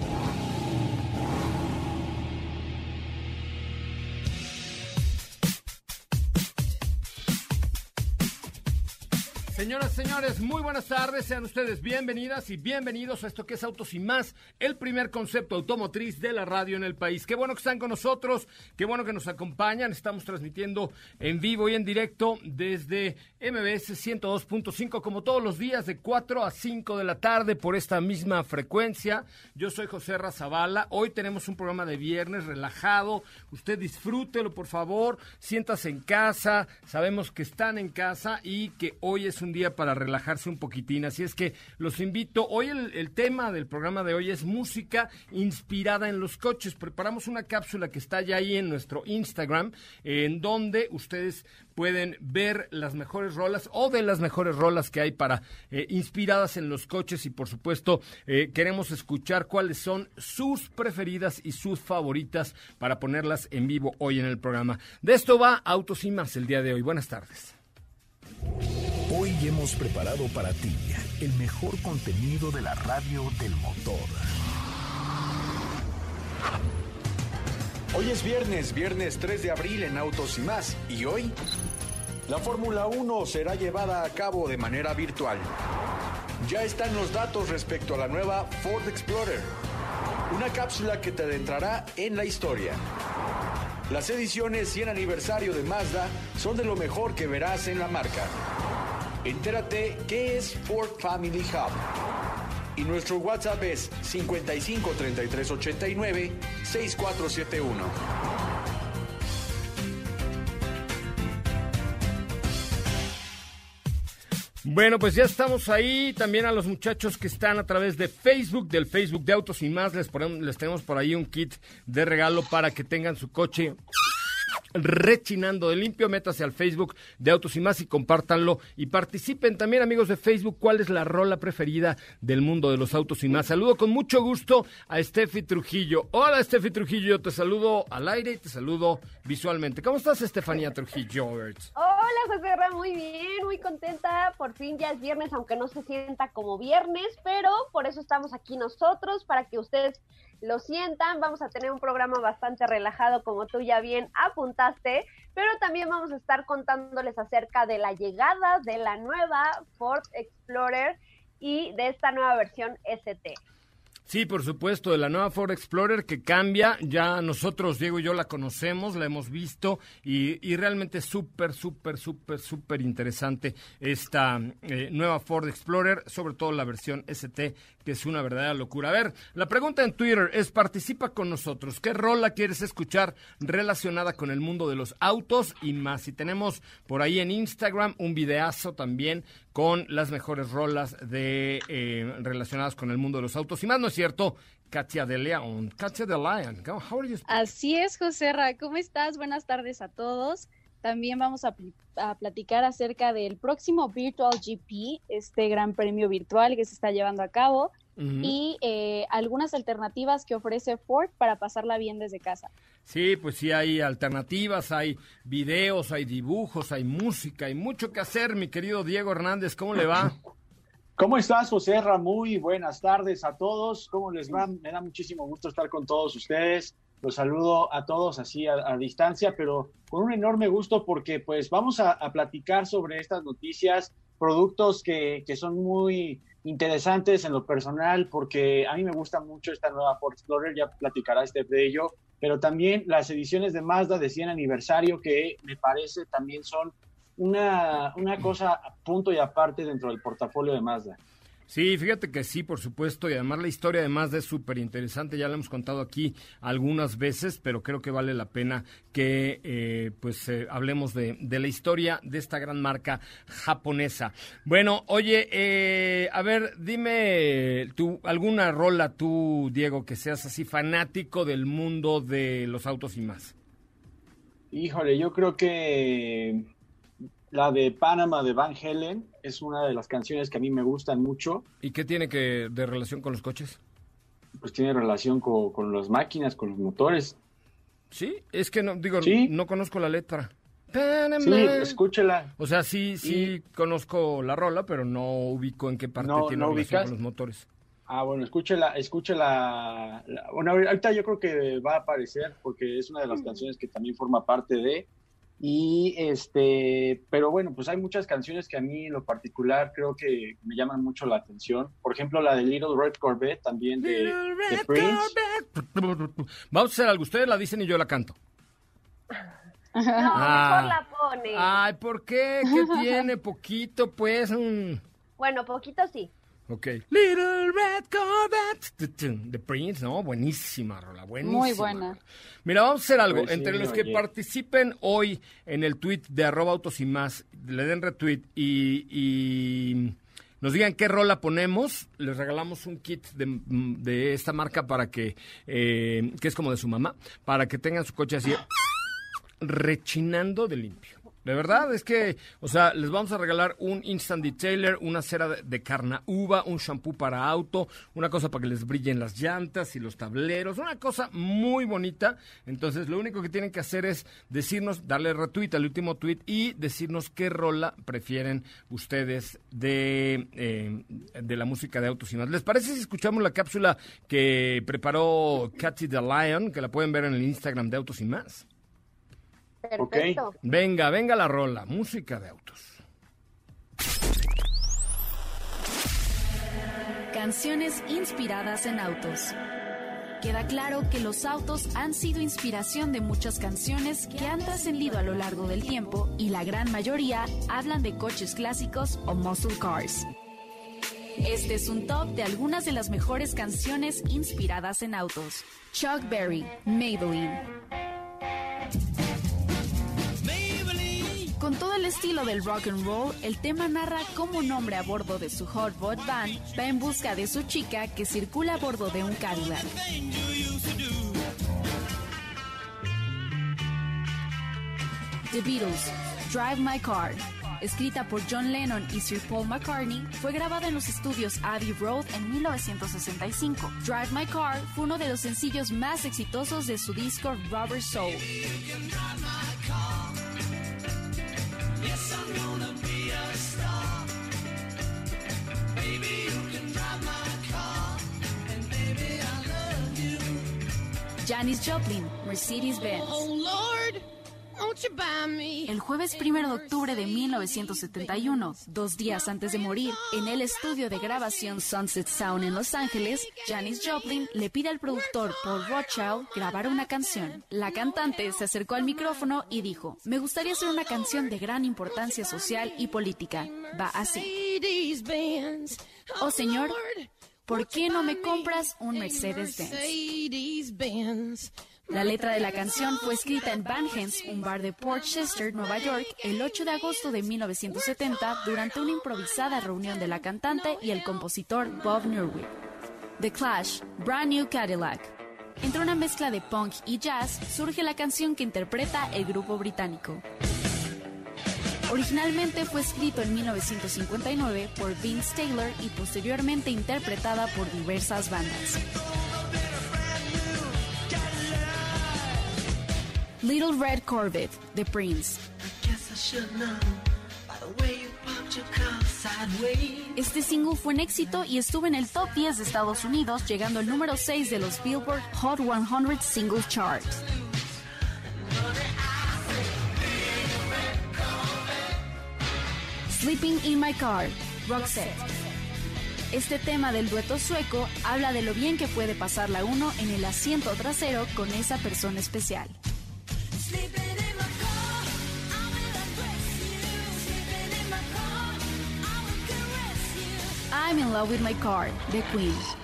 [0.00, 0.43] Oh.
[9.64, 11.24] Señoras, señores, muy buenas tardes.
[11.24, 15.54] Sean ustedes bienvenidas y bienvenidos a esto que es Autos y Más, el primer concepto
[15.54, 17.24] automotriz de la radio en el país.
[17.24, 19.90] Qué bueno que están con nosotros, qué bueno que nos acompañan.
[19.90, 25.96] Estamos transmitiendo en vivo y en directo desde MBS 102.5, como todos los días, de
[25.96, 29.24] 4 a 5 de la tarde por esta misma frecuencia.
[29.54, 30.88] Yo soy José Razabala.
[30.90, 33.22] Hoy tenemos un programa de viernes relajado.
[33.50, 35.16] Usted disfrútelo, por favor.
[35.38, 36.68] Siéntase en casa.
[36.84, 41.06] Sabemos que están en casa y que hoy es un día para relajarse un poquitín.
[41.06, 42.46] Así es que los invito.
[42.46, 46.74] Hoy el, tema del programa de hoy es música inspirada en los coches.
[46.74, 49.72] Preparamos una cápsula que está ya ahí en nuestro Instagram,
[50.02, 55.12] en donde ustedes pueden ver las mejores rolas o de las mejores rolas que hay
[55.12, 60.68] para eh, inspiradas en los coches y por supuesto eh, queremos escuchar cuáles son sus
[60.70, 64.78] preferidas y sus favoritas para ponerlas en vivo hoy en el programa.
[65.02, 66.82] De esto va Autos y más el día de hoy.
[66.82, 67.63] Buenas tardes.
[69.16, 70.74] Hoy hemos preparado para ti
[71.20, 74.08] el mejor contenido de la radio del motor.
[77.96, 80.76] Hoy es viernes, viernes 3 de abril en Autos y más.
[80.88, 81.30] ¿Y hoy?
[82.28, 85.38] La Fórmula 1 será llevada a cabo de manera virtual.
[86.48, 89.40] Ya están los datos respecto a la nueva Ford Explorer.
[90.34, 92.72] Una cápsula que te adentrará en la historia.
[93.90, 96.08] Las ediciones 100 aniversario de Mazda
[96.38, 98.26] son de lo mejor que verás en la marca.
[99.24, 101.70] Entérate qué es Ford Family Hub.
[102.76, 106.32] Y nuestro WhatsApp es 55 33 89
[106.64, 108.33] 6471.
[114.74, 116.12] Bueno, pues ya estamos ahí.
[116.14, 119.68] También a los muchachos que están a través de Facebook, del Facebook de Autos y
[119.68, 121.54] más, les, ponemos, les tenemos por ahí un kit
[121.86, 123.76] de regalo para que tengan su coche
[124.74, 126.08] rechinando de limpio.
[126.08, 128.58] Métase al Facebook de Autos y Más y compártanlo.
[128.76, 132.94] Y participen también, amigos de Facebook, cuál es la rola preferida del mundo de los
[132.94, 133.46] autos y más.
[133.46, 136.08] Saludo con mucho gusto a Steffi Trujillo.
[136.10, 137.20] Hola, Steffi Trujillo.
[137.20, 139.82] Te saludo al aire y te saludo visualmente.
[139.82, 141.26] ¿Cómo estás, Estefanía Trujillo?
[141.26, 141.54] Hola,
[142.26, 144.34] José Ra, muy bien, muy contenta.
[144.36, 148.32] Por fin ya es viernes, aunque no se sienta como viernes, pero por eso estamos
[148.32, 150.00] aquí nosotros, para que ustedes
[150.40, 151.20] lo sientan.
[151.20, 156.12] Vamos a tener un programa bastante relajado, como tú ya bien apuntaste, pero también vamos
[156.12, 160.98] a estar contándoles acerca de la llegada de la nueva Ford Explorer
[161.40, 163.34] y de esta nueva versión ST.
[164.06, 166.76] Sí, por supuesto, de la nueva Ford Explorer que cambia.
[166.82, 171.96] Ya nosotros, Diego y yo, la conocemos, la hemos visto y, y realmente súper, súper,
[171.96, 178.04] súper, súper interesante esta eh, nueva Ford Explorer, sobre todo la versión ST, que es
[178.04, 178.90] una verdadera locura.
[178.90, 181.80] A ver, la pregunta en Twitter es, participa con nosotros.
[181.80, 186.08] ¿Qué rola quieres escuchar relacionada con el mundo de los autos y más?
[186.08, 189.24] Y tenemos por ahí en Instagram un videazo también
[189.54, 193.78] con las mejores rolas de eh, relacionadas con el mundo de los autos y más,
[193.78, 194.36] ¿no es cierto?
[194.70, 195.72] Katia de León.
[195.76, 197.16] Katia de León, how are you?
[197.28, 199.16] Así es, José Ra, ¿cómo estás?
[199.16, 200.48] Buenas tardes a todos.
[200.80, 201.54] También vamos a,
[201.96, 207.22] a, platicar acerca del próximo Virtual GP, este gran premio virtual que se está llevando
[207.22, 207.70] a cabo.
[207.96, 212.50] y eh, algunas alternativas que ofrece Ford para pasarla bien desde casa.
[212.82, 218.34] Sí, pues sí hay alternativas, hay videos, hay dibujos, hay música, hay mucho que hacer,
[218.34, 220.12] mi querido Diego Hernández, ¿cómo le va?
[220.96, 221.82] ¿Cómo estás, José?
[221.98, 223.88] Muy buenas tardes a todos.
[223.88, 224.46] ¿Cómo les va?
[224.46, 226.76] Me da muchísimo gusto estar con todos ustedes.
[227.02, 231.80] Los saludo a todos así a, distancia, pero con un enorme gusto porque pues vamos
[231.80, 238.08] a, a platicar sobre estas noticias, productos que, que son muy interesantes en lo personal
[238.08, 241.90] porque a mí me gusta mucho esta nueva Ford Explorer, ya platicará este de ello,
[242.20, 246.72] pero también las ediciones de Mazda de 100 aniversario que me parece también son
[247.16, 250.96] una, una cosa a punto y aparte dentro del portafolio de Mazda.
[251.46, 255.28] Sí, fíjate que sí, por supuesto, y además la historia además es súper interesante, ya
[255.28, 260.28] la hemos contado aquí algunas veces, pero creo que vale la pena que eh, pues
[260.30, 264.12] eh, hablemos de, de, la historia de esta gran marca japonesa.
[264.46, 271.26] Bueno, oye, eh, a ver, dime tú, alguna rola tú, Diego, que seas así fanático
[271.26, 273.36] del mundo de los autos y más.
[274.50, 276.44] Híjole, yo creo que
[277.34, 280.62] la de Panama de Van Helen es una de las canciones que a mí me
[280.62, 281.42] gustan mucho.
[281.60, 283.58] ¿Y qué tiene que de relación con los coches?
[284.38, 287.16] Pues tiene relación con, las máquinas, con los motores.
[287.90, 289.00] Sí, es que no, digo,
[289.30, 290.30] no conozco la letra.
[290.72, 292.34] Sí, escúchela.
[292.38, 296.82] O sea, sí, sí conozco la rola, pero no ubico en qué parte tiene relación
[296.82, 297.48] con los motores.
[297.86, 300.04] Ah, bueno, escúchela, escúchela.
[300.32, 303.24] bueno, ahorita yo creo que va a aparecer porque es una de las mm.
[303.24, 304.86] canciones que también forma parte de.
[305.46, 309.94] Y este, pero bueno, pues hay muchas canciones que a mí en lo particular creo
[309.94, 311.68] que me llaman mucho la atención.
[311.82, 314.10] Por ejemplo, la de Little Red Corvette también de,
[314.66, 315.02] Prince.
[316.50, 318.14] Vamos a hacer algo, ustedes la dicen y yo la canto.
[319.74, 320.62] No, ah.
[320.62, 321.34] mejor la pone.
[321.36, 322.42] Ay, ¿por qué?
[322.44, 323.16] ¿Qué tiene?
[323.16, 324.32] Poquito, pues.
[325.18, 326.10] Bueno, poquito sí.
[326.48, 326.66] Ok.
[326.90, 329.30] Little Red Corvette.
[329.30, 330.02] The Prince, ¿no?
[330.02, 331.04] Buenísima, Rola.
[331.04, 331.38] Buenísima.
[331.38, 331.98] Muy buena.
[332.44, 333.22] Mira, vamos a hacer algo.
[333.22, 337.64] Pues Entre los que participen hoy en el tweet de arroba autos y más, le
[337.64, 339.94] den retweet y,
[340.42, 346.12] nos digan qué rola ponemos, les regalamos un kit de, esta marca para que, eh,
[346.20, 346.94] que es como de su mamá,
[347.24, 348.34] para que tengan su coche así
[349.48, 351.04] rechinando de limpio.
[351.24, 355.28] De verdad, es que, o sea, les vamos a regalar un Instant Detailer, una cera
[355.28, 359.74] de, carna uva, un shampoo para auto, una cosa para que les brillen las llantas
[359.74, 362.18] y los tableros, una cosa muy bonita.
[362.44, 366.52] Entonces, lo único que tienen que hacer es decirnos, darle retweet al último tweet y
[366.54, 370.84] decirnos qué rola prefieren ustedes de, eh,
[371.22, 372.28] de la música de autos y más.
[372.28, 377.06] ¿Les parece si escuchamos la cápsula que preparó Katy the Lion, que la pueden ver
[377.06, 378.46] en el Instagram de Autos y más?
[379.68, 380.34] Perfecto.
[380.42, 382.60] Venga, venga la rola, música de autos.
[387.12, 389.34] Canciones inspiradas en autos.
[390.20, 395.02] Queda claro que los autos han sido inspiración de muchas canciones que han trascendido a
[395.02, 400.06] lo largo del tiempo y la gran mayoría hablan de coches clásicos o muscle cars.
[401.18, 405.44] Este es un top de algunas de las mejores canciones inspiradas en autos.
[405.72, 407.40] Chuck Berry, Maybelline.
[411.44, 414.82] Con todo el estilo del rock and roll, el tema narra cómo un hombre a
[414.82, 418.56] bordo de su Hot Rod Van va en busca de su chica que circula a
[418.56, 419.62] bordo de un Cadillac.
[425.32, 425.92] The Beatles,
[426.32, 427.14] Drive My Car,
[427.60, 432.06] escrita por John Lennon y Sir Paul McCartney, fue grabada en los estudios Abbey Road
[432.14, 433.70] en 1965.
[433.84, 438.14] Drive My Car fue uno de los sencillos más exitosos de su disco Rubber Soul.
[451.36, 453.04] Janis Joplin, Mercedes-Benz.
[455.68, 460.88] El jueves 1 de octubre de 1971, dos días antes de morir, en el estudio
[460.88, 466.28] de grabación Sunset Sound en Los Ángeles, Janis Joplin le pide al productor Paul Rothschild
[466.36, 467.44] grabar una canción.
[467.50, 471.64] La cantante se acercó al micrófono y dijo, me gustaría hacer una canción de gran
[471.64, 473.48] importancia social y política.
[473.78, 474.60] Va así.
[476.20, 476.70] Oh señor,
[477.46, 481.52] ¿por qué no me compras un Mercedes-Benz?
[481.88, 485.54] La letra de la canción fue escrita en Van Hens, un bar de Port Chester,
[485.54, 490.78] Nueva York, el 8 de agosto de 1970 durante una improvisada reunión de la cantante
[490.80, 492.46] y el compositor Bob Newwick.
[493.20, 495.00] The Clash, Brand New Cadillac.
[495.62, 500.22] Entre una mezcla de punk y jazz surge la canción que interpreta el grupo británico.
[501.94, 508.80] Originalmente fue escrito en 1959 por Vince Taylor y posteriormente interpretada por diversas bandas.
[513.42, 515.38] Little Red Corvette, The Prince.
[520.16, 523.78] Este single fue un éxito y estuvo en el top 10 de Estados Unidos, llegando
[523.78, 527.04] al número 6 de los Billboard Hot 100 Singles Chart.
[533.24, 534.26] Sleeping in My Car,
[534.68, 535.08] Roxette.
[536.30, 540.10] Este tema del dueto sueco habla de lo bien que puede pasar la uno en
[540.10, 542.68] el asiento trasero con esa persona especial.
[550.70, 552.83] I'm in Love with My Car, The Queen.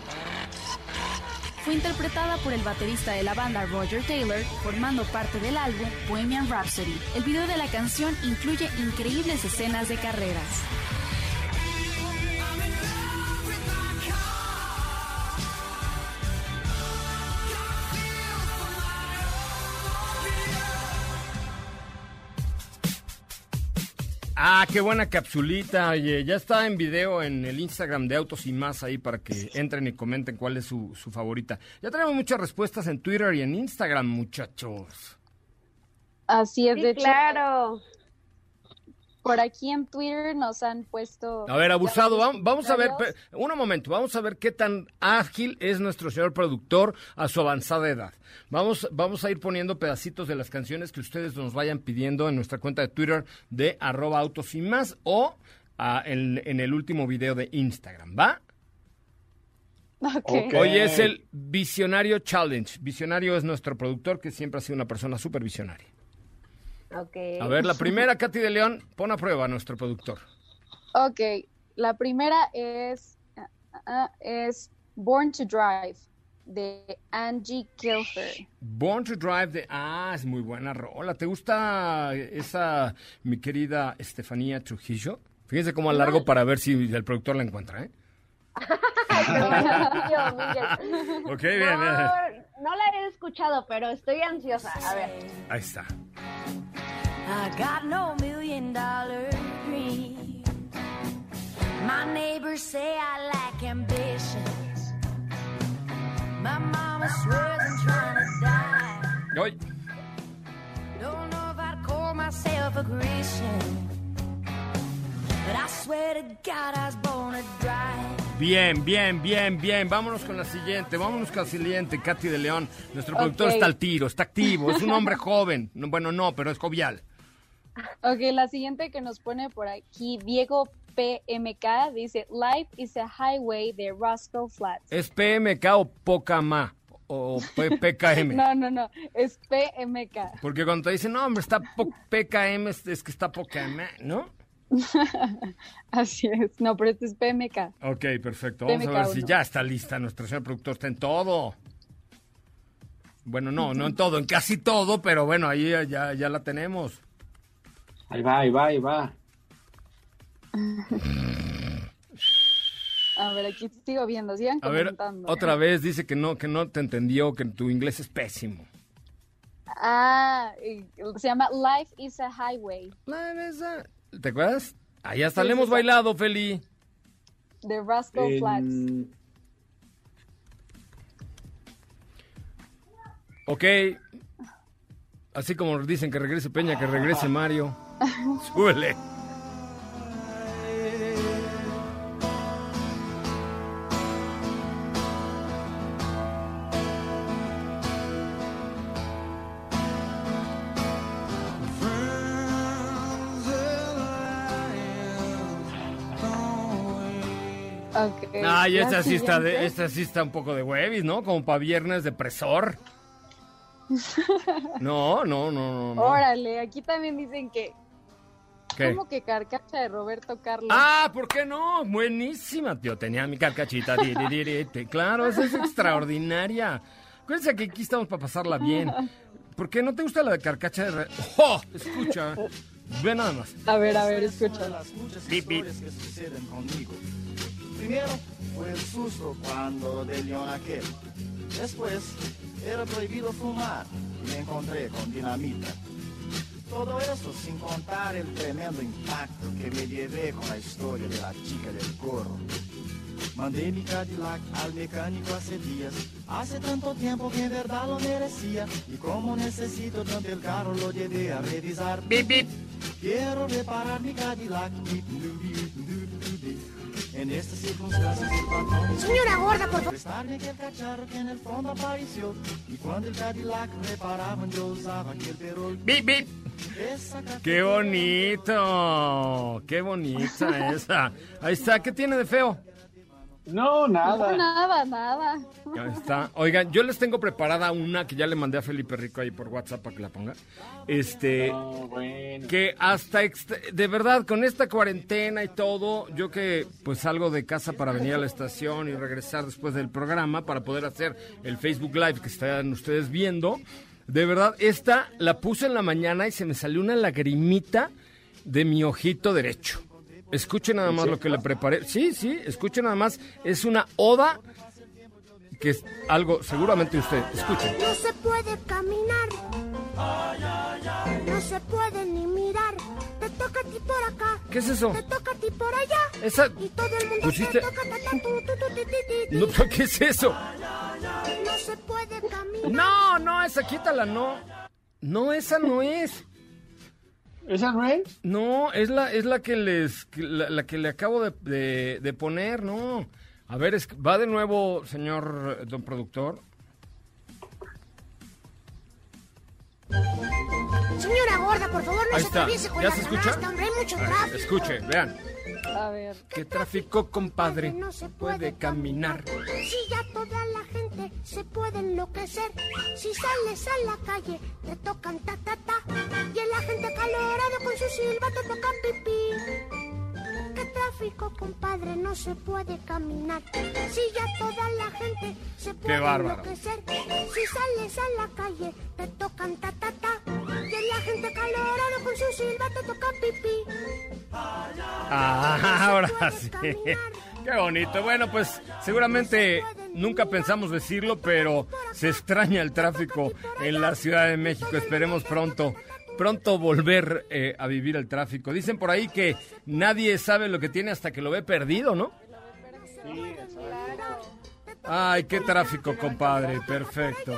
[1.65, 6.49] Fue interpretada por el baterista de la banda Roger Taylor, formando parte del álbum Bohemian
[6.49, 6.99] Rhapsody.
[7.15, 10.63] El video de la canción incluye increíbles escenas de carreras.
[24.43, 25.91] Ah, qué buena capsulita.
[25.91, 29.51] Oye, ya está en video en el Instagram de Autos y Más ahí para que
[29.53, 31.59] entren y comenten cuál es su, su favorita.
[31.83, 35.19] Ya tenemos muchas respuestas en Twitter y en Instagram, muchachos.
[36.27, 37.83] Así es, Sí, de hecho, claro.
[39.23, 41.47] Por aquí en Twitter nos han puesto...
[41.49, 42.91] A ver, abusado, vamos, vamos a ver,
[43.33, 47.89] un momento, vamos a ver qué tan ágil es nuestro señor productor a su avanzada
[47.89, 48.15] edad.
[48.49, 52.37] Vamos, vamos a ir poniendo pedacitos de las canciones que ustedes nos vayan pidiendo en
[52.37, 55.37] nuestra cuenta de Twitter de arroba autos y más o
[55.77, 58.41] ah, en, en el último video de Instagram, ¿va?
[60.01, 60.31] Ok.
[60.31, 60.55] Ok.
[60.59, 62.79] Hoy es el Visionario Challenge.
[62.81, 65.87] Visionario es nuestro productor que siempre ha sido una persona súper visionaria.
[66.93, 67.17] Ok.
[67.41, 70.19] A ver, la primera, Katy de León, pon a prueba a nuestro productor.
[70.95, 71.21] Ok,
[71.77, 73.49] la primera es, ah,
[73.87, 75.99] ah, es Born to Drive
[76.45, 78.49] de Angie Kilfer.
[78.61, 79.67] Born to Drive de...
[79.69, 81.15] Ah, es muy buena rola.
[81.15, 85.21] ¿Te gusta esa, mi querida Estefanía Trujillo?
[85.47, 87.91] Fíjense cómo alargo para ver si el productor la encuentra, ¿eh?
[91.27, 91.79] Ok, bien, bien.
[91.79, 92.11] No,
[92.61, 94.73] no la he escuchado, pero estoy ansiosa.
[94.73, 95.11] A ver.
[95.49, 95.85] Ahí está.
[97.29, 99.31] I got no million dollar
[99.67, 100.43] dream.
[101.87, 104.93] My neighbors say I lack ambitions.
[106.43, 109.01] My mama swears I'm trying to die.
[109.37, 109.53] Hoy.
[111.01, 113.89] Don't know if I'd call myself a Christian.
[115.47, 118.20] But I swear to God I was born to drive.
[118.41, 119.87] Bien, bien, bien, bien.
[119.87, 120.97] Vámonos con la siguiente.
[120.97, 122.71] Vámonos con la siguiente, Katy de León.
[122.95, 124.71] Nuestro productor está al tiro, está activo.
[124.71, 125.71] Es un hombre joven.
[125.75, 127.03] No, Bueno, no, pero es jovial.
[128.03, 133.73] Ok, la siguiente que nos pone por aquí, Diego PMK, dice, Life is a Highway
[133.73, 134.91] de Roscoe Flats.
[134.91, 136.75] ¿Es PMK o Pocama?
[137.09, 138.35] O PKM.
[138.35, 140.41] No, no, no, es PMK.
[140.41, 144.40] Porque cuando te dicen, no, hombre, está PKM, es, es que está PKM, ¿no?
[145.91, 147.75] Así es, no, pero este es PMK.
[147.83, 148.67] Ok, perfecto.
[148.67, 149.13] Vamos a ver PMK1.
[149.13, 149.99] si ya está lista.
[149.99, 151.55] Nuestro señor productor está en todo.
[153.25, 157.01] Bueno, no, no en todo, en casi todo, pero bueno, ahí ya- ya, la tenemos.
[158.09, 159.13] Ahí va, ahí va, ahí va.
[163.17, 164.97] A ver, aquí sigo viendo, sigan A ver,
[165.27, 168.67] otra vez dice que no, que no te entendió, que tu inglés es pésimo.
[169.77, 170.53] Ah,
[171.17, 172.91] se llama Life is a Highway
[174.21, 174.75] ¿Te acuerdas?
[175.03, 175.71] Ahí hasta Sí, le hemos sí.
[175.73, 176.61] bailado, Feli.
[177.63, 178.65] de Roscoe Flats.
[178.65, 179.15] En-
[183.47, 183.65] Ok.
[185.35, 187.77] Así como dicen que regrese Peña, que regrese Mario.
[188.55, 188.97] Súbele.
[208.63, 211.23] Ay, esta sí está, de, esta sí está un poco de huevis, ¿no?
[211.23, 212.77] Como para viernes depresor.
[214.81, 215.95] No, no, no, no.
[215.95, 216.03] no.
[216.03, 217.73] Órale, aquí también dicen que,
[218.77, 218.91] ¿Qué?
[218.91, 220.71] ¿cómo que carcacha de Roberto Carlos?
[220.73, 221.85] Ah, ¿por qué no?
[221.85, 222.97] Buenísima, tío.
[222.97, 223.97] Tenía mi carcachita.
[223.97, 224.87] di, di, di, di, di.
[224.87, 226.81] Claro, esa es extraordinaria.
[227.25, 228.91] Acuérdense que aquí estamos para pasarla bien.
[229.57, 230.91] ¿Por qué no te gusta la de carcacha de...
[230.93, 231.61] re- ¡Oh!
[231.75, 232.37] Escucha.
[233.03, 233.55] Ve nada más.
[233.67, 234.83] A ver, a ver, escucha.
[235.29, 235.65] Bip, bip.
[235.65, 236.93] que suceden conmigo.
[237.81, 238.09] Primero
[238.55, 240.83] fue el susto cuando de león aquel.
[241.59, 242.03] Después
[242.67, 243.87] era prohibido fumar
[244.23, 245.69] y me encontré con dinamita.
[246.69, 251.33] Todo eso sin contar el tremendo impacto que me llevé con la historia de la
[251.33, 252.39] chica del corro.
[253.35, 255.95] Mandé mi Cadillac al mecánico hace días.
[256.29, 258.67] Hace tanto tiempo que en verdad lo merecía.
[258.93, 262.07] Y como necesito tanto el carro, lo llevé a revisar.
[262.07, 262.49] Bip, bip.
[263.01, 264.71] Quiero reparar mi Cadillac.
[264.93, 265.05] Bip,
[267.21, 269.89] En estas circunstancias el patrón me Señora gorda, por favor.
[269.91, 272.35] prestarme aquel cacharro que en el fondo apareció.
[272.67, 275.77] Y cuando el Cadillac reparaban, yo usaba aquel perol.
[275.85, 276.27] Bip, bip.
[277.43, 279.63] ¡Qué bonito!
[279.67, 281.13] ¡Qué bonita esa!
[281.43, 282.57] Ahí está, ¿qué tiene de feo?
[283.47, 284.33] No, nada.
[284.33, 285.35] No, nada, nada.
[285.35, 286.31] Ahí está.
[286.35, 289.49] Oigan, yo les tengo preparada una que ya le mandé a Felipe Rico ahí por
[289.49, 290.35] WhatsApp para que la ponga.
[290.87, 292.47] Este, No, bueno.
[292.47, 293.21] que hasta
[293.73, 298.15] de verdad con esta cuarentena y todo, yo que pues salgo de casa para venir
[298.15, 302.29] a la estación y regresar después del programa para poder hacer el Facebook Live que
[302.29, 303.59] están ustedes viendo.
[304.07, 307.91] De verdad, esta la puse en la mañana y se me salió una lagrimita
[308.45, 309.81] de mi ojito derecho.
[310.33, 311.85] Escuchen nada más lo que le preparé.
[311.85, 313.19] Sí, sí, escuchen nada más.
[313.45, 314.41] Es una oda
[315.61, 317.23] que es algo seguramente usted.
[317.35, 317.77] Escuchen.
[317.79, 319.29] No se puede caminar.
[321.27, 322.75] No se puede ni mirar.
[323.21, 324.41] Te toca a ti por acá.
[324.51, 324.91] ¿Qué es eso?
[324.91, 325.99] Te toca a ti por allá.
[326.23, 328.97] Esa Y todo el mundo pusiste te toca ta, ta, tu, tu, tu, ti, ti,
[329.09, 329.37] ti, ti.
[329.37, 330.35] no, ¿qué es eso?
[331.45, 332.71] No se puede caminar.
[332.71, 334.39] No, no, esa quítala, no.
[335.03, 336.25] No, esa no es.
[337.51, 338.21] ¿Esa no es?
[338.23, 342.13] No, es la, es la que les, la, la que le acabo de, de- de
[342.13, 343.09] poner, no.
[343.49, 346.41] A ver, es, va de nuevo, señor eh, don productor.
[350.99, 352.41] Señora gorda, por favor, no Ahí se está.
[352.43, 353.21] atraviese con ¿Ya la se escucha?
[353.23, 353.65] canasta, hombre.
[353.65, 354.37] Hay mucho tráfico.
[354.37, 355.17] escuche, vean.
[355.77, 356.17] A ver.
[356.29, 357.73] Qué tráfico, compadre.
[357.73, 359.25] No se Puede caminar.
[359.27, 362.51] Si ya toda la gente se puede enloquecer.
[362.97, 365.75] Si sales a la calle, te tocan ta ta ta.
[366.35, 369.81] Y el agente calorado con su silbato toca pipí.
[370.55, 371.97] ¿Qué tráfico, compadre?
[371.97, 373.43] No se puede caminar.
[373.91, 376.83] Si ya toda la gente se puede enloquecer.
[377.35, 380.50] Si sales a la calle, te tocan ta ta ta.
[380.71, 383.75] Y el agente calorado con su silbato toca pipí.
[384.33, 386.51] Ah, ahora sí.
[387.45, 388.03] Qué bonito.
[388.03, 389.63] Bueno, pues seguramente
[389.95, 394.77] nunca pensamos decirlo, pero se extraña el tráfico en la Ciudad de México.
[394.77, 395.75] Esperemos pronto,
[396.17, 398.53] pronto volver eh, a vivir el tráfico.
[398.53, 402.13] Dicen por ahí que nadie sabe lo que tiene hasta que lo ve perdido, ¿no?
[404.83, 406.61] Ay, qué tráfico, compadre.
[406.67, 407.37] Perfecto.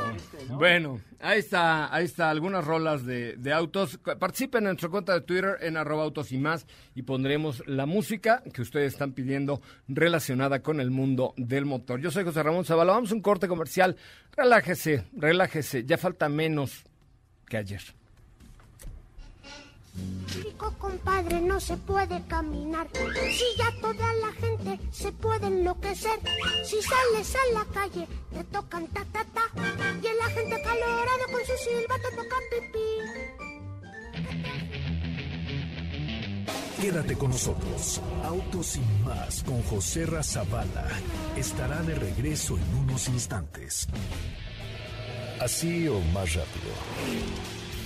[0.51, 3.99] Bueno, ahí está, ahí está, algunas rolas de, de autos.
[4.19, 8.43] Participen en nuestra cuenta de Twitter en arroba autos y más y pondremos la música
[8.53, 12.01] que ustedes están pidiendo relacionada con el mundo del motor.
[12.01, 12.93] Yo soy José Ramón Zavala.
[12.93, 13.97] Vamos a un corte comercial.
[14.37, 15.85] Relájese, relájese.
[15.85, 16.85] Ya falta menos
[17.49, 17.83] que ayer.
[20.35, 22.89] Rico compadre, no se puede caminar.
[22.93, 26.19] Si ya toda la gente se puede enloquecer.
[26.65, 29.43] Si sales a la calle, te tocan ta ta ta.
[30.03, 33.33] Y el agente calorado con su silbato toca pipí.
[36.81, 38.01] Quédate con nosotros.
[38.25, 40.89] Autos sin más con José Razabala
[41.37, 43.87] estará de regreso en unos instantes.
[45.41, 47.62] Así o más rápido.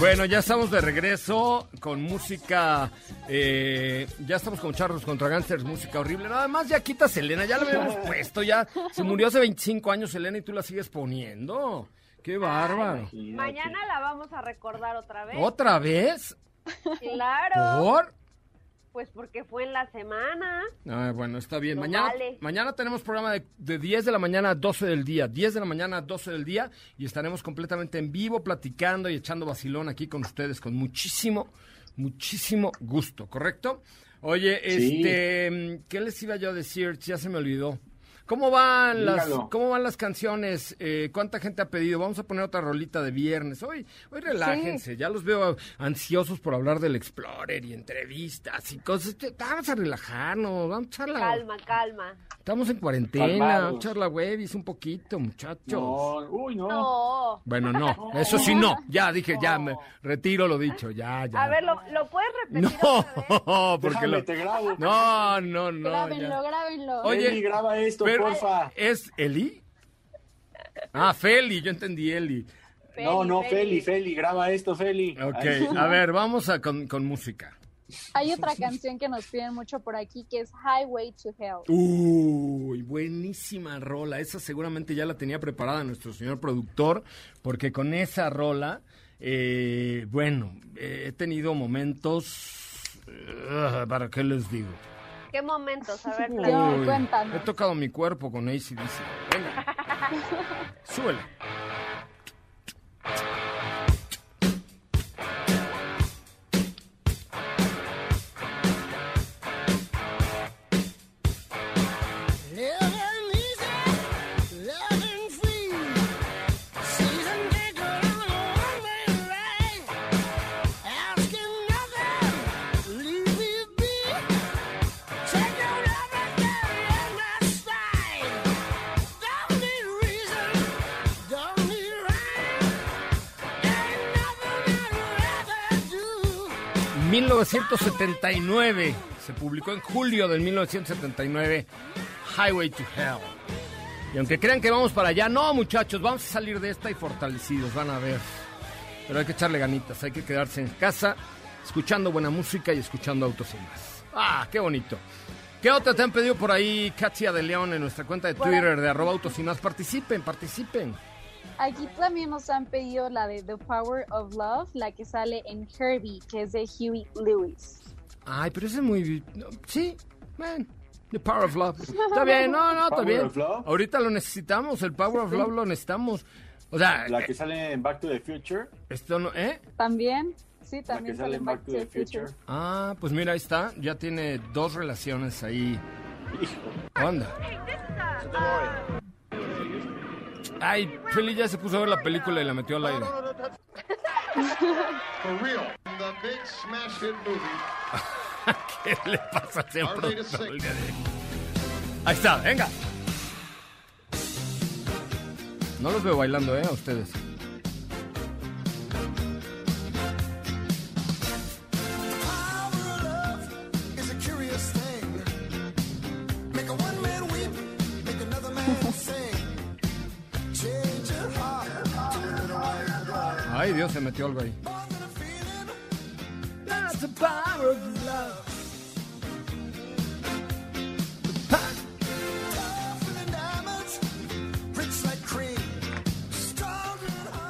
[0.00, 2.90] Bueno, ya estamos de regreso con música.
[3.28, 6.26] eh, ya estamos con Charlos contra Gangsters, música horrible.
[6.28, 8.42] Nada más ya quita Selena, ya la habíamos puesto.
[8.42, 11.86] Ya se murió hace 25 años Selena y tú la sigues poniendo.
[12.22, 13.08] Qué bárbaro.
[13.12, 15.36] Mañana la vamos a recordar otra vez.
[15.38, 16.36] ¿Otra vez?
[17.00, 17.82] Claro.
[17.84, 18.14] ¿Por?
[18.92, 20.62] Pues porque fue en la semana.
[20.88, 21.76] Ah, bueno, está bien.
[21.76, 22.38] No mañana, vale.
[22.40, 25.28] mañana tenemos programa de, de 10 de la mañana a 12 del día.
[25.28, 29.14] 10 de la mañana a 12 del día y estaremos completamente en vivo platicando y
[29.14, 31.52] echando vacilón aquí con ustedes con muchísimo,
[31.96, 33.82] muchísimo gusto, ¿correcto?
[34.22, 34.96] Oye, Sí.
[35.02, 36.98] este, ¿qué les iba yo a decir?
[36.98, 37.78] Ya se me olvidó.
[38.30, 39.50] ¿Cómo van las, Dígalo.
[39.50, 40.76] cómo van las canciones?
[40.78, 41.98] Eh, ¿Cuánta gente ha pedido?
[41.98, 43.60] Vamos a poner otra rolita de viernes.
[43.64, 44.96] Hoy, hoy relájense.
[44.96, 49.16] Ya los veo ansiosos por hablar del Explorer y entrevistas y cosas.
[49.36, 51.18] Vamos a relajarnos, vamos a echarla.
[51.18, 52.14] Calma, calma.
[52.40, 53.62] Estamos en cuarentena, Calmados.
[53.64, 55.60] vamos a echar la webis un poquito, muchachos.
[55.72, 56.68] No, uy, no.
[56.68, 57.42] No.
[57.44, 58.76] Bueno, no, eso sí no.
[58.88, 61.44] Ya dije, ya me retiro lo dicho, ya, ya.
[61.44, 63.26] A ver, ¿lo, lo puedes repetir no, otra vez?
[63.80, 64.24] porque Déjame, lo...
[64.24, 64.74] te grabo.
[64.78, 65.90] No, no, no.
[65.90, 66.42] grábenlo, ya.
[66.42, 67.02] grábenlo.
[67.02, 68.72] Oye, Eli, graba esto, pero- porfa.
[68.74, 69.62] ¿Es Eli?
[70.94, 72.46] Ah, Feli, yo entendí Eli.
[72.98, 75.14] no, no, Feli, Feli, graba esto, Feli.
[75.20, 75.68] Ok, Ahí.
[75.76, 77.54] a ver, vamos a con, con música.
[78.14, 81.58] Hay otra canción que nos piden mucho por aquí que es Highway to Hell.
[81.68, 84.20] Uy, buenísima rola.
[84.20, 87.02] Esa seguramente ya la tenía preparada nuestro señor productor,
[87.42, 88.80] porque con esa rola,
[89.18, 92.84] eh, bueno, eh, he tenido momentos...
[93.06, 94.68] eh, ¿Para qué les digo?
[95.32, 96.04] ¿Qué momentos?
[96.06, 96.84] A ver, Uy.
[96.84, 97.36] cuéntanos.
[97.36, 99.00] He tocado mi cuerpo con ACDC.
[99.32, 99.64] Venga.
[100.84, 101.20] Súbele.
[137.40, 138.94] 1979.
[139.24, 141.66] Se publicó en julio del 1979.
[142.36, 143.18] Highway to Hell.
[144.14, 146.94] Y aunque crean que vamos para allá, no, muchachos, vamos a salir de esta y
[146.94, 148.18] fortalecidos, van a ver.
[149.06, 151.16] Pero hay que echarle ganitas, hay que quedarse en casa,
[151.64, 154.04] escuchando buena música y escuchando autos y más.
[154.14, 154.98] Ah, qué bonito.
[155.62, 158.80] ¿Qué otra te han pedido por ahí, Katia de León, en nuestra cuenta de Twitter
[158.80, 159.58] de arroba autos y más?
[159.58, 160.94] Participen, participen.
[161.58, 165.68] Aquí también nos han pedido la de The Power of Love, la que sale en
[165.78, 167.80] Herbie, que es de Huey Lewis.
[168.26, 169.22] Ay, pero ese es muy...
[169.66, 169.96] sí,
[170.38, 170.66] man.
[171.10, 171.80] The Power of Love.
[171.80, 173.20] Está bien, no, no, está Power bien.
[173.26, 173.66] of Love.
[173.66, 176.24] Ahorita lo necesitamos, el Power of Love lo necesitamos.
[176.70, 178.68] O sea, La que sale en Back to the Future.
[178.88, 179.30] esto no...
[179.34, 179.60] ¿Eh?
[179.76, 182.26] También, sí, La que también sale en Back to the Future.
[182.46, 183.72] Ah, pues mira, ahí está.
[183.80, 185.78] Ya tiene dos relaciones ahí.
[186.94, 187.26] ¿Qué onda?
[190.60, 193.06] Ay, Feli ya se puso a ver la película y la metió al aire.
[194.34, 197.40] For real, the big smash hit movie.
[198.84, 200.62] ¿Qué le pasa a productor el six.
[200.62, 200.94] día de hoy?
[202.04, 202.68] Ahí está, venga.
[205.80, 206.62] No los veo bailando, ¿eh?
[206.66, 207.10] A ustedes.
[223.60, 224.54] Ay, Dios, se metió algo ahí.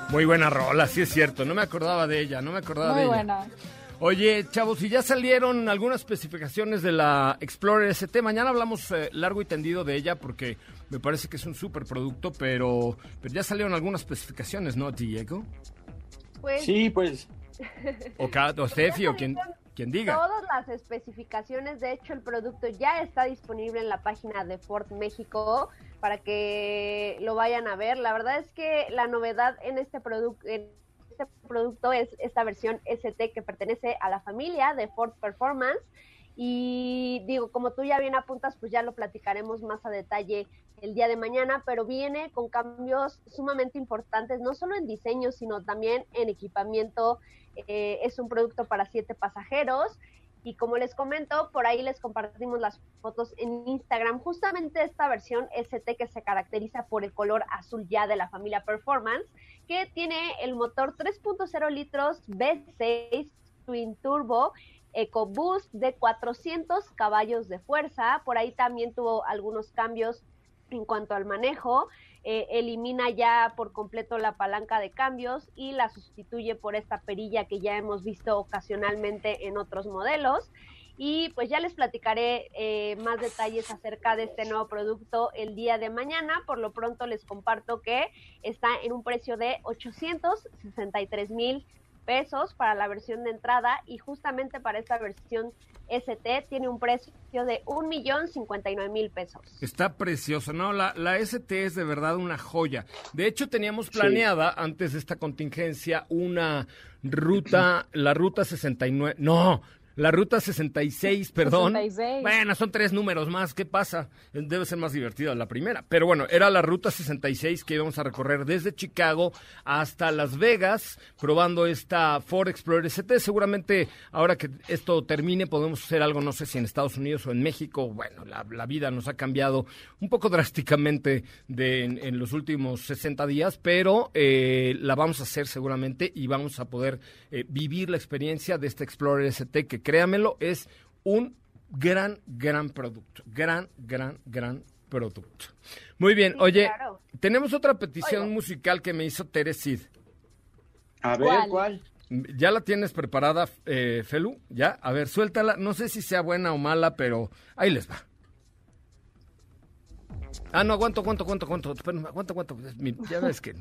[0.08, 1.44] Muy buena rola, sí es cierto.
[1.44, 3.08] No me acordaba de ella, no me acordaba de Muy ella.
[3.14, 3.46] buena.
[4.02, 8.20] Oye, chavos, y ya salieron algunas especificaciones de la Explorer ST.
[8.22, 10.56] Mañana hablamos eh, largo y tendido de ella porque
[10.88, 15.44] me parece que es un super producto, pero, pero ya salieron algunas especificaciones, ¿no, Diego?
[16.40, 17.28] Pues, Sí, pues.
[18.18, 19.36] O, o o quien,
[19.74, 20.14] quien diga.
[20.14, 24.90] Todas las especificaciones, de hecho el producto ya está disponible en la página de Ford
[24.92, 25.68] México
[26.00, 27.98] para que lo vayan a ver.
[27.98, 30.68] La verdad es que la novedad en este producto en
[31.10, 35.80] este producto es esta versión ST que pertenece a la familia de Ford Performance
[36.42, 40.46] y digo, como tú ya bien apuntas, pues ya lo platicaremos más a detalle
[40.80, 45.62] el día de mañana, pero viene con cambios sumamente importantes, no solo en diseño, sino
[45.62, 47.18] también en equipamiento.
[47.66, 49.98] Eh, es un producto para siete pasajeros
[50.42, 55.46] y como les comento, por ahí les compartimos las fotos en Instagram, justamente esta versión
[55.54, 59.30] ST que se caracteriza por el color azul ya de la familia Performance,
[59.68, 63.28] que tiene el motor 3.0 litros V6
[63.66, 64.54] Twin Turbo
[64.92, 68.22] EcoBoost de 400 caballos de fuerza.
[68.24, 70.22] Por ahí también tuvo algunos cambios
[70.70, 71.88] en cuanto al manejo.
[72.22, 77.46] Eh, elimina ya por completo la palanca de cambios y la sustituye por esta perilla
[77.46, 80.50] que ya hemos visto ocasionalmente en otros modelos.
[81.02, 85.78] Y pues ya les platicaré eh, más detalles acerca de este nuevo producto el día
[85.78, 86.42] de mañana.
[86.46, 88.10] Por lo pronto les comparto que
[88.42, 91.64] está en un precio de 863 mil
[92.10, 95.52] pesos para la versión de entrada y justamente para esta versión
[95.88, 99.40] ST tiene un precio de un millón cincuenta y nueve mil pesos.
[99.60, 100.72] Está preciosa, ¿no?
[100.72, 102.84] La, la ST es de verdad una joya.
[103.12, 106.66] De hecho, teníamos planeada antes de esta contingencia una
[107.04, 109.14] ruta, la ruta 69.
[109.18, 109.62] No,
[110.00, 111.74] la ruta 66, perdón.
[111.74, 112.22] 66.
[112.22, 113.52] Bueno, son tres números más.
[113.52, 114.08] ¿Qué pasa?
[114.32, 115.84] Debe ser más divertida la primera.
[115.86, 120.98] Pero bueno, era la ruta 66 que íbamos a recorrer desde Chicago hasta Las Vegas,
[121.20, 123.20] probando esta Ford Explorer ST.
[123.20, 127.32] Seguramente ahora que esto termine podemos hacer algo, no sé si en Estados Unidos o
[127.32, 127.90] en México.
[127.90, 129.66] Bueno, la, la vida nos ha cambiado
[130.00, 135.24] un poco drásticamente de, en, en los últimos 60 días, pero eh, la vamos a
[135.24, 139.89] hacer seguramente y vamos a poder eh, vivir la experiencia de este Explorer ST que
[139.90, 140.68] créamelo, es
[141.04, 141.36] un
[141.70, 143.22] gran, gran producto.
[143.26, 145.46] Gran, gran, gran producto.
[145.98, 147.00] Muy bien, Sí, oye, claro.
[147.20, 148.34] tenemos otra petición Oigo.
[148.34, 149.80] musical que me hizo Teresid.
[151.02, 151.48] A ver, ¿Cuál?
[151.48, 151.82] ¿cuál?
[152.10, 154.40] ¿Ya la tienes preparada, eh, Felu?
[154.48, 154.78] ¿Ya?
[154.82, 155.56] A ver, suéltala.
[155.56, 158.04] No sé si sea buena o mala, pero ahí les va.
[160.52, 161.70] Ah, no, aguanto, aguanto, aguanto, aguanto.
[162.08, 162.56] Aguanto, aguanto.
[162.76, 163.54] Mi- ya ves que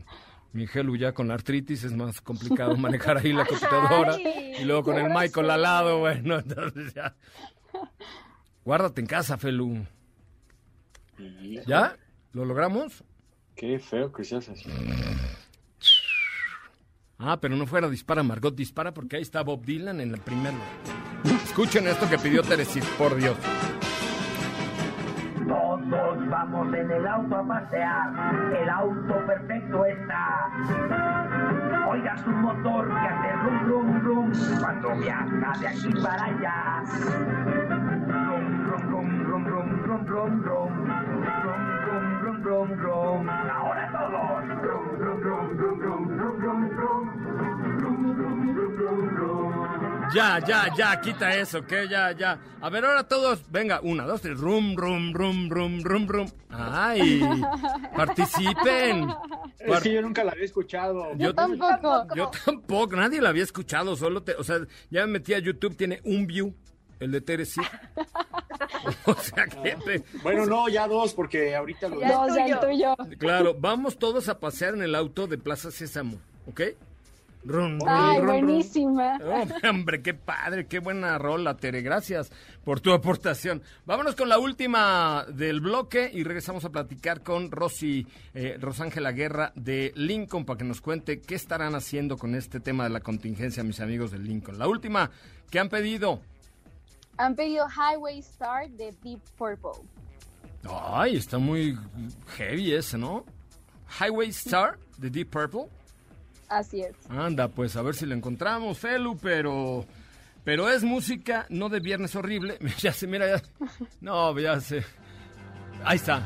[0.53, 4.15] mi Gelu ya con la artritis es más complicado manejar ahí la computadora.
[4.15, 5.62] Ay, y luego con el Michael al grosero.
[5.62, 7.15] lado, bueno, entonces ya.
[8.65, 9.86] Guárdate en casa, Felu.
[11.67, 11.95] ¿Ya?
[12.34, 13.03] ¿Lo logramos?
[13.55, 14.69] Qué feo que seas así.
[17.17, 20.58] Ah, pero no fuera dispara, Margot dispara porque ahí está Bob Dylan en la primera.
[21.43, 23.36] Escuchen esto que pidió Teresit, por Dios.
[26.62, 30.50] En el auto a pasear, el auto perfecto está.
[31.88, 36.84] Oiga su motor que hace rum rum rum cuando viaja de aquí para allá.
[38.28, 40.74] Rum rum rum rum rum rum rum rum
[41.86, 43.30] rum rum rum rum.
[43.30, 44.43] Ahora todos.
[44.62, 47.06] Rum rum rum rum rum rum rum rum
[47.80, 49.79] rum rum rum rum rum.
[50.13, 52.39] Ya, ya, ya, quita eso, que ya, ya.
[52.62, 56.28] A ver, ahora todos, venga, una, dos, tres, rum, rum, rum, rum, rum, rum.
[56.50, 57.22] Ay,
[57.95, 59.10] participen.
[59.60, 61.13] Es que yo nunca la había escuchado.
[61.15, 62.08] Yo tampoco.
[62.15, 64.58] Yo tampoco, nadie la había escuchado, solo te, o sea,
[64.89, 66.54] ya me metí a YouTube, tiene un view,
[67.00, 67.63] el de Teresit.
[69.06, 72.60] o sea que, te- Bueno, no, ya dos, porque ahorita lo Ya Dos, ya el
[72.60, 72.95] tuyo.
[73.17, 76.62] claro, vamos todos a pasear en el auto de Plaza Sésamo, ¿ok?
[77.45, 79.17] Rum, rum, Ay, rum, buenísima.
[79.23, 81.82] Oh, hombre, qué padre, qué buena rola, Tere.
[81.82, 82.32] Gracias
[82.65, 83.62] por tu aportación.
[83.86, 89.54] Vámonos con la última del bloque y regresamos a platicar con Rosy, eh, Rosángela Guerra
[89.56, 93.63] de Lincoln para que nos cuente qué estarán haciendo con este tema de la contingencia,
[93.63, 94.60] mis amigos de Lincoln.
[94.60, 95.10] La última
[95.49, 96.19] que han pedido.
[97.17, 99.88] Han pedido Highway Star de Deep Purple.
[100.69, 101.78] Ay, está muy
[102.38, 103.23] heavy ese, ¿no?
[103.99, 105.79] Highway Star de Deep Purple.
[106.49, 106.95] Así es.
[107.09, 109.85] Anda, pues a ver si lo encontramos, Felu, pero
[110.43, 112.57] pero es música no de viernes horrible.
[112.79, 113.41] Ya se mira ya.
[114.01, 114.83] No, ya se.
[115.83, 116.21] Ahí está.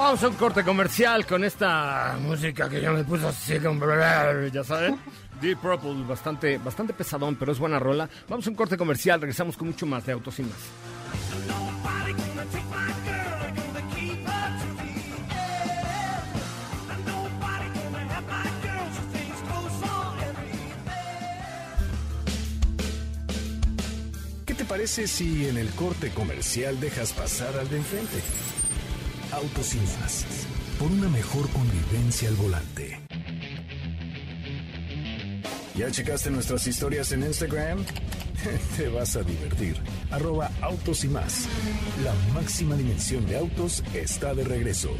[0.00, 3.58] Vamos a un corte comercial con esta música que ya me puso así.
[4.50, 4.98] Ya saben.
[5.42, 8.08] Deep Purple, bastante, bastante pesadón, pero es buena rola.
[8.26, 10.52] Vamos a un corte comercial, regresamos con mucho más de Autos y Más.
[24.46, 28.22] ¿Qué te parece si en el corte comercial dejas pasar al de enfrente?
[29.32, 30.26] Autos y más.
[30.78, 33.00] Por una mejor convivencia al volante.
[35.76, 37.84] ¿Ya checaste nuestras historias en Instagram?
[38.76, 39.76] Te vas a divertir.
[40.10, 41.46] Arroba autos y más.
[42.02, 44.90] La máxima dimensión de autos está de regreso.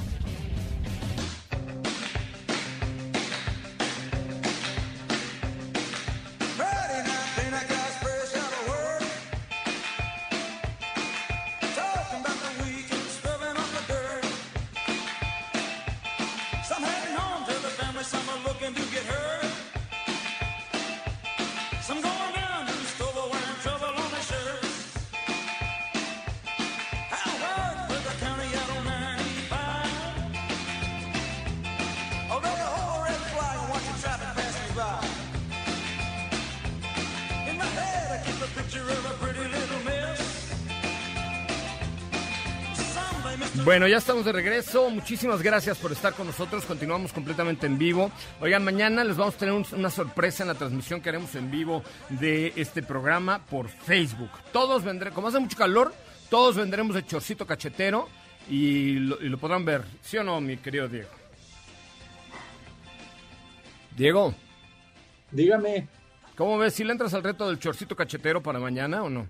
[43.65, 44.89] Bueno, ya estamos de regreso.
[44.91, 46.65] Muchísimas gracias por estar con nosotros.
[46.65, 48.11] Continuamos completamente en vivo.
[48.41, 51.51] Oigan, mañana les vamos a tener un- una sorpresa en la transmisión que haremos en
[51.51, 54.31] vivo de este programa por Facebook.
[54.53, 55.93] Todos vendremos, como hace mucho calor,
[56.31, 58.09] todos vendremos de chorcito cachetero
[58.49, 59.85] y lo, y lo podrán ver.
[60.03, 61.11] ¿Sí o no, mi querido Diego?
[63.97, 64.35] Diego.
[65.33, 65.87] Dígame.
[66.37, 66.75] ¿Cómo ves?
[66.75, 69.29] ¿Si le entras al reto del chorcito cachetero para mañana o no?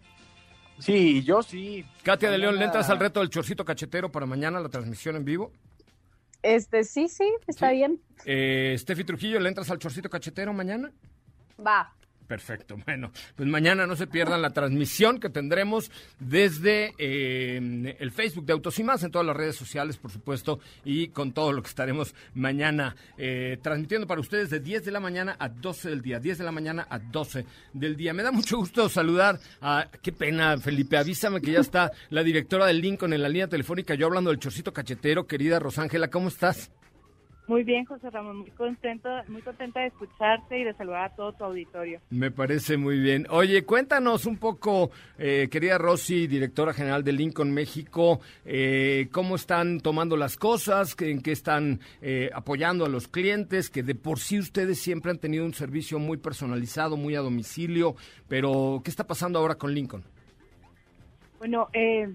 [0.80, 1.84] Sí, yo sí.
[2.02, 5.24] Katia de León, ¿le entras al reto del chorcito cachetero para mañana, la transmisión en
[5.24, 5.52] vivo?
[6.42, 8.00] Este, sí, sí, está bien.
[8.24, 10.90] Eh, Steffi Trujillo, ¿le entras al chorcito cachetero mañana?
[11.64, 11.94] Va.
[12.30, 12.76] Perfecto.
[12.90, 18.52] Bueno, pues mañana no se pierdan la transmisión que tendremos desde eh, el Facebook de
[18.52, 21.68] Autos y Más, en todas las redes sociales, por supuesto, y con todo lo que
[21.68, 26.18] estaremos mañana eh, transmitiendo para ustedes de 10 de la mañana a 12 del día.
[26.18, 28.12] 10 de la mañana a 12 del día.
[28.12, 29.88] Me da mucho gusto saludar a...
[30.02, 33.94] Qué pena, Felipe, avísame que ya está la directora del Lincoln en la línea telefónica,
[33.94, 35.26] yo hablando del chorcito cachetero.
[35.26, 36.70] Querida Rosángela, ¿cómo estás?
[37.50, 41.32] Muy bien, José Ramón, muy contenta, muy contenta de escucharte y de saludar a todo
[41.32, 41.98] tu auditorio.
[42.08, 43.26] Me parece muy bien.
[43.28, 49.80] Oye, cuéntanos un poco, eh, querida Rosy, directora general de Lincoln México, eh, cómo están
[49.80, 54.38] tomando las cosas, en qué están eh, apoyando a los clientes, que de por sí
[54.38, 57.96] ustedes siempre han tenido un servicio muy personalizado, muy a domicilio,
[58.28, 60.04] pero ¿qué está pasando ahora con Lincoln?
[61.40, 62.14] Bueno, eh,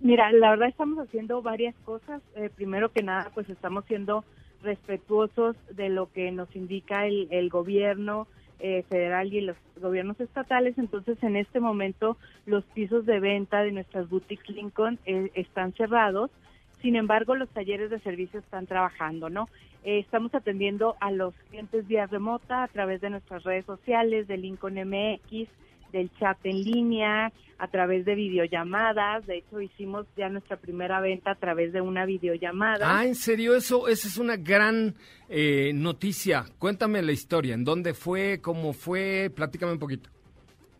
[0.00, 2.22] mira, la verdad estamos haciendo varias cosas.
[2.36, 4.24] Eh, primero que nada, pues estamos siendo
[4.66, 8.26] respetuosos de lo que nos indica el, el gobierno
[8.58, 10.78] eh, federal y los gobiernos estatales.
[10.78, 16.30] Entonces, en este momento, los pisos de venta de nuestras boutiques Lincoln eh, están cerrados.
[16.80, 19.48] Sin embargo, los talleres de servicio están trabajando, ¿no?
[19.84, 24.38] Eh, estamos atendiendo a los clientes vía remota a través de nuestras redes sociales, de
[24.38, 25.48] Lincoln MX,
[25.92, 29.26] del chat en línea, a través de videollamadas.
[29.26, 32.98] De hecho, hicimos ya nuestra primera venta a través de una videollamada.
[32.98, 33.54] Ah, ¿en serio?
[33.54, 34.94] Eso, esa es una gran
[35.28, 36.44] eh, noticia.
[36.58, 37.54] Cuéntame la historia.
[37.54, 38.40] ¿En dónde fue?
[38.40, 39.30] ¿Cómo fue?
[39.34, 40.10] Platícame un poquito.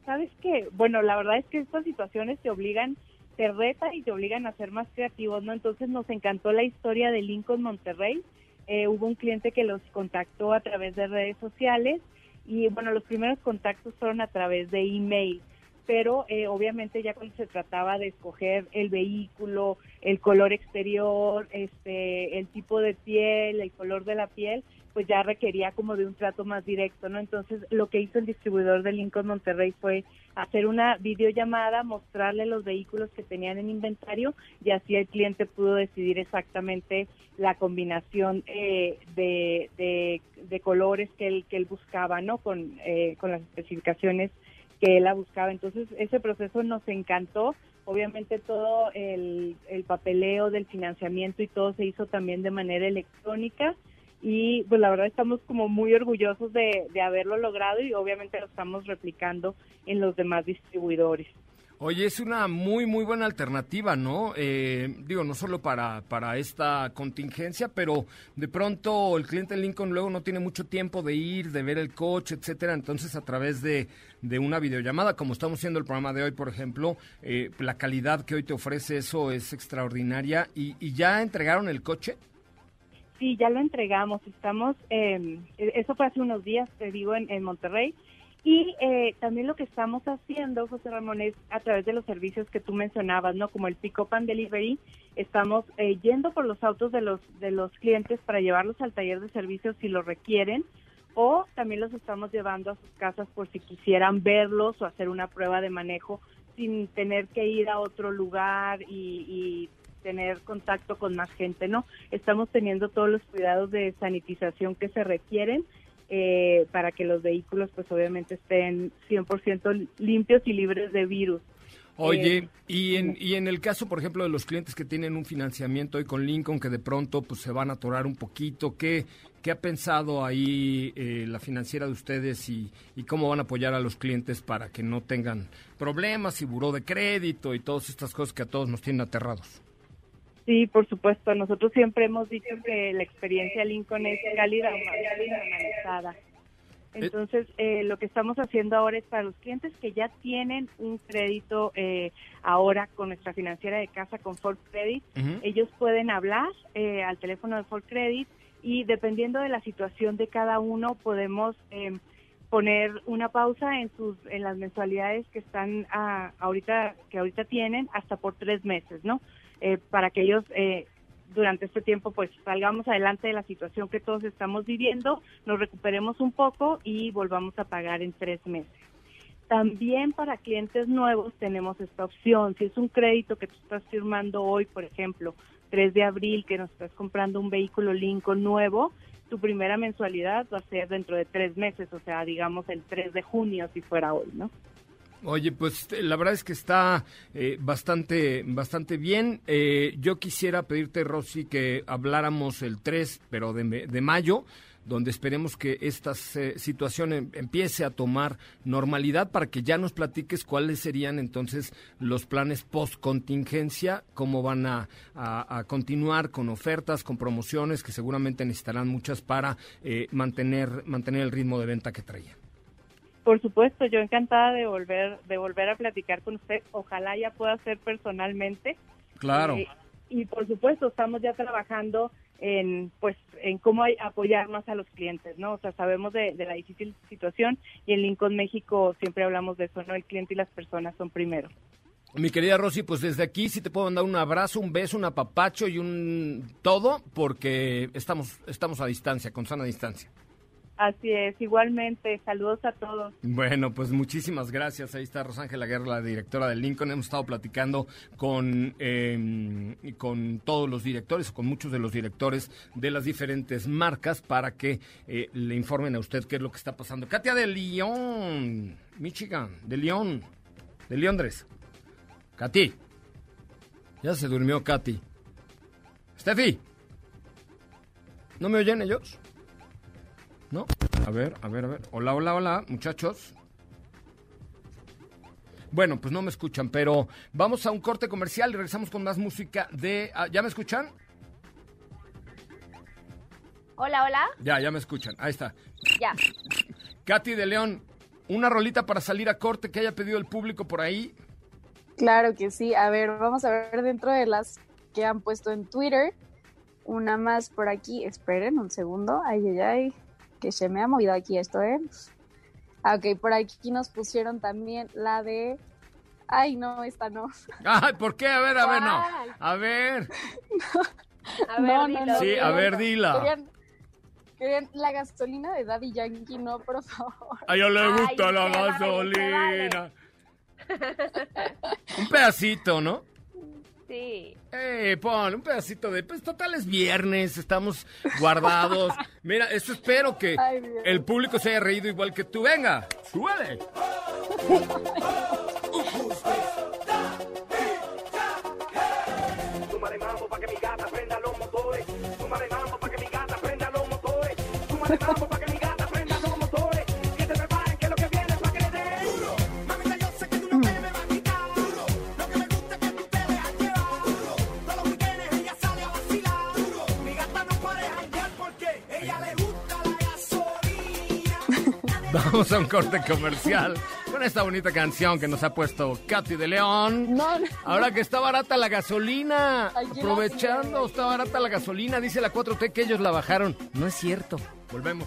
[0.05, 0.69] ¿Sabes qué?
[0.73, 2.97] Bueno, la verdad es que estas situaciones te obligan,
[3.37, 5.53] te retan y te obligan a ser más creativos, ¿no?
[5.53, 8.23] Entonces nos encantó la historia de Lincoln Monterrey.
[8.69, 12.01] Eh, hubo un cliente que los contactó a través de redes sociales
[12.46, 15.40] y bueno, los primeros contactos fueron a través de email,
[15.87, 22.38] pero eh, obviamente ya cuando se trataba de escoger el vehículo, el color exterior, este,
[22.38, 24.64] el tipo de piel, el color de la piel,
[24.96, 27.18] pues ya requería como de un trato más directo, ¿no?
[27.18, 30.04] Entonces, lo que hizo el distribuidor de Lincoln Monterrey fue
[30.35, 34.32] hacer una videollamada, mostrarle los vehículos que tenían en inventario
[34.64, 41.26] y así el cliente pudo decidir exactamente la combinación eh, de, de, de colores que
[41.26, 42.38] él, que él buscaba, ¿no?
[42.38, 44.30] Con, eh, con las especificaciones
[44.80, 45.52] que él la buscaba.
[45.52, 47.54] Entonces, ese proceso nos encantó.
[47.85, 53.76] Obviamente todo el, el papeleo del financiamiento y todo se hizo también de manera electrónica
[54.22, 58.46] y pues la verdad estamos como muy orgullosos de, de haberlo logrado y obviamente lo
[58.46, 59.55] estamos replicando
[59.87, 61.26] en los demás distribuidores.
[61.79, 64.33] Oye, es una muy, muy buena alternativa, ¿no?
[64.35, 70.09] Eh, digo, no solo para, para esta contingencia, pero de pronto el cliente Lincoln luego
[70.09, 72.72] no tiene mucho tiempo de ir, de ver el coche, etcétera.
[72.72, 73.88] Entonces, a través de,
[74.22, 78.24] de una videollamada, como estamos haciendo el programa de hoy, por ejemplo, eh, la calidad
[78.24, 80.48] que hoy te ofrece eso es extraordinaria.
[80.55, 82.16] ¿Y, y ya entregaron el coche?
[83.18, 84.20] Sí, ya lo entregamos.
[84.26, 87.94] Estamos, eh, eso fue hace unos días, te digo, en, Monterrey.
[88.44, 92.48] Y eh, también lo que estamos haciendo, José Ramón, es a través de los servicios
[92.50, 93.48] que tú mencionabas, ¿no?
[93.48, 94.79] Como el pick-up and delivery,
[95.17, 99.21] estamos eh, yendo por los autos de los, de los clientes para llevarlos al taller
[99.21, 100.64] de servicios si lo requieren,
[101.14, 105.27] o también los estamos llevando a sus casas por si quisieran verlos o hacer una
[105.27, 106.21] prueba de manejo
[106.56, 109.69] sin tener que ir a otro lugar y, y
[110.07, 111.85] tener contacto con más gente, ¿no?
[112.13, 115.65] Estamos teniendo todos los cuidados de sanitización que se requieren
[116.09, 121.42] eh, para que los vehículos pues obviamente estén 100% limpios y libres de virus.
[121.96, 125.17] Oye, Eh, y en, y en el caso, por ejemplo, de los clientes que tienen
[125.17, 128.77] un financiamiento hoy con Lincoln, que de pronto pues se van a atorar un poquito,
[128.77, 129.07] ¿qué,
[129.42, 133.75] qué ha pensado ahí eh, la financiera de ustedes y, y cómo van a apoyar
[133.75, 135.48] a los clientes para que no tengan
[135.79, 139.63] problemas y buró de crédito y todas estas cosas que a todos nos tienen aterrados?
[140.47, 141.35] Sí, por supuesto.
[141.35, 146.15] Nosotros siempre hemos dicho que la experiencia Lincoln es cálida, humanizada.
[146.94, 150.97] Entonces, eh, lo que estamos haciendo ahora es para los clientes que ya tienen un
[150.97, 155.03] crédito eh, ahora con nuestra financiera de casa, con Ford Credit,
[155.42, 158.27] ellos pueden hablar eh, al teléfono de Ford Credit
[158.63, 161.99] y dependiendo de la situación de cada uno podemos eh,
[162.49, 167.88] poner una pausa en sus en las mensualidades que están ah, ahorita que ahorita tienen
[167.92, 169.21] hasta por tres meses, ¿no?
[169.61, 170.87] Eh, para que ellos eh,
[171.35, 176.21] durante este tiempo pues salgamos adelante de la situación que todos estamos viviendo, nos recuperemos
[176.21, 178.73] un poco y volvamos a pagar en tres meses.
[179.48, 182.57] También para clientes nuevos tenemos esta opción.
[182.59, 185.35] Si es un crédito que tú estás firmando hoy, por ejemplo,
[185.71, 188.92] 3 de abril, que nos estás comprando un vehículo Lincoln nuevo,
[189.29, 193.13] tu primera mensualidad va a ser dentro de tres meses, o sea, digamos el 3
[193.13, 194.50] de junio si fuera hoy, ¿no?
[195.25, 197.04] Oye, pues eh, la verdad es que está
[197.35, 199.40] eh, bastante, bastante bien.
[199.46, 204.44] Eh, yo quisiera pedirte, Rosy, que habláramos el 3, pero de, de mayo,
[204.85, 209.92] donde esperemos que esta eh, situación em- empiece a tomar normalidad para que ya nos
[209.92, 217.02] platiques cuáles serían entonces los planes post-contingencia, cómo van a, a- a continuar con ofertas,
[217.02, 222.02] con promociones, que seguramente necesitarán muchas para eh, mantener, mantener el ritmo de venta que
[222.02, 222.37] traían.
[223.27, 226.62] Por supuesto, yo encantada de volver de volver a platicar con usted.
[226.70, 228.77] Ojalá ya pueda ser personalmente.
[229.18, 229.56] Claro.
[229.56, 229.66] Eh,
[230.08, 235.37] y por supuesto, estamos ya trabajando en pues en cómo apoyar más a los clientes,
[235.38, 235.54] ¿no?
[235.54, 239.64] O sea, sabemos de, de la difícil situación y en Lincoln México siempre hablamos de
[239.64, 239.96] eso, ¿no?
[239.96, 241.48] El cliente y las personas son primero.
[242.14, 245.04] Mi querida Rosy, pues desde aquí sí te puedo mandar un abrazo, un beso, un
[245.04, 250.08] apapacho y un todo, porque estamos, estamos a distancia, con sana distancia.
[250.77, 253.14] Así es, igualmente, saludos a todos.
[253.22, 254.94] Bueno, pues muchísimas gracias.
[254.94, 256.90] Ahí está Rosángela Guerra, la directora de Lincoln.
[256.90, 262.90] Hemos estado platicando con, eh, con todos los directores, con muchos de los directores de
[262.90, 266.77] las diferentes marcas para que eh, le informen a usted qué es lo que está
[266.77, 267.08] pasando.
[267.08, 270.20] Katia de Lyon, Michigan, de Lyon,
[270.90, 271.46] de Londres.
[272.37, 272.74] Katy.
[274.02, 275.00] Ya se durmió Katy.
[276.20, 276.58] Steffi.
[278.40, 279.18] ¿No me oyen ellos?
[280.57, 280.65] ¿No?
[281.07, 281.83] A ver, a ver, a ver.
[281.90, 283.35] Hola, hola, hola, muchachos.
[285.71, 289.19] Bueno, pues no me escuchan, pero vamos a un corte comercial y regresamos con más
[289.19, 290.11] música de...
[290.15, 290.88] ah, ¿Ya me escuchan?
[293.75, 294.25] Hola, hola.
[294.40, 295.15] Ya, ya me escuchan.
[295.19, 295.54] Ahí está.
[296.00, 296.15] Ya.
[297.04, 297.83] Katy de León,
[298.27, 301.15] una rolita para salir a corte que haya pedido el público por ahí.
[301.98, 302.75] Claro que sí.
[302.75, 304.59] A ver, vamos a ver dentro de las
[304.94, 306.15] que han puesto en Twitter.
[306.85, 308.07] Una más por aquí.
[308.07, 309.21] Esperen un segundo.
[309.27, 309.94] Ay, ay, ay.
[310.40, 311.80] Que se me ha movido aquí esto, ¿eh?
[312.82, 315.58] Ah, Ok, por aquí nos pusieron también la de...
[316.28, 317.28] Ay, no, esta no.
[317.64, 318.26] Ay, ¿por qué?
[318.28, 319.04] A ver, a ver, no.
[319.40, 320.08] A ver.
[321.48, 322.06] A ver, no, dilo.
[322.06, 323.14] no, Sí, a ver, dila.
[323.18, 323.50] Querían,
[324.38, 327.38] querían la gasolina de Daddy Yankee, no, por favor.
[327.48, 329.90] A ella le gusta Ay, la vale, gasolina.
[331.98, 333.02] Un pedacito, ¿no?
[333.88, 334.37] Sí.
[334.52, 336.02] Eh, pon un pedacito de...
[336.02, 337.87] Pues total es viernes, estamos
[338.18, 338.92] guardados.
[339.22, 342.42] Mira, eso espero que Ay, el público se haya reído igual que tú.
[342.42, 343.58] Venga, súbele.
[349.70, 351.84] Súmale mambo pa' que mi gata prenda los motores.
[352.18, 354.37] Súmale mambo pa' que mi gata prenda los motores.
[354.68, 355.46] Súmale mambo pa' que
[372.17, 373.75] Vamos a un corte comercial
[374.10, 377.19] con esta bonita canción que nos ha puesto Katy de León.
[377.64, 382.33] Ahora que está barata la gasolina, Ay, ¿quién aprovechando, está barata la gasolina, dice la
[382.33, 383.54] 4T que ellos la bajaron.
[383.75, 384.38] No es cierto.
[384.73, 385.06] Volvemos.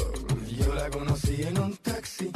[0.81, 2.31] La conocí en un taxi,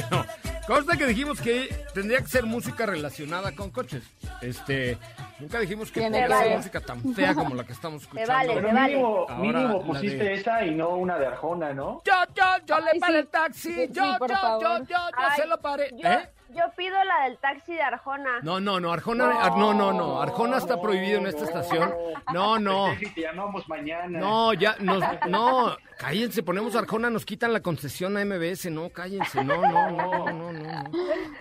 [0.00, 0.26] Bueno,
[0.66, 4.02] consta que dijimos que tendría que ser música relacionada con coches.
[4.40, 4.98] Este,
[5.38, 8.54] nunca dijimos que que ser música tan fea como la que estamos escuchando.
[8.54, 12.02] Pero mínimo, Ahora, mínimo la pusiste de- esa y no una de Arjona, ¿no?
[12.04, 13.72] Yo, yo, yo le paré el taxi.
[13.74, 14.26] Sí, Yo, yo,
[14.60, 15.90] yo, yo, yo se lo paré.
[15.92, 16.30] Yo, ¿Eh?
[16.50, 18.40] Yo pido la del taxi de Arjona.
[18.42, 21.92] No, no, no, Arjona, Ar- no, no, no, Arjona está prohibido en esta estación.
[22.32, 22.94] No, no.
[23.14, 24.18] Te llamamos mañana.
[24.18, 29.42] No, ya, nos, no, cállense, ponemos Arjona, nos quitan la concesión a MBS, no, cállense,
[29.44, 30.52] no, no, no, no, no.
[30.52, 30.90] no.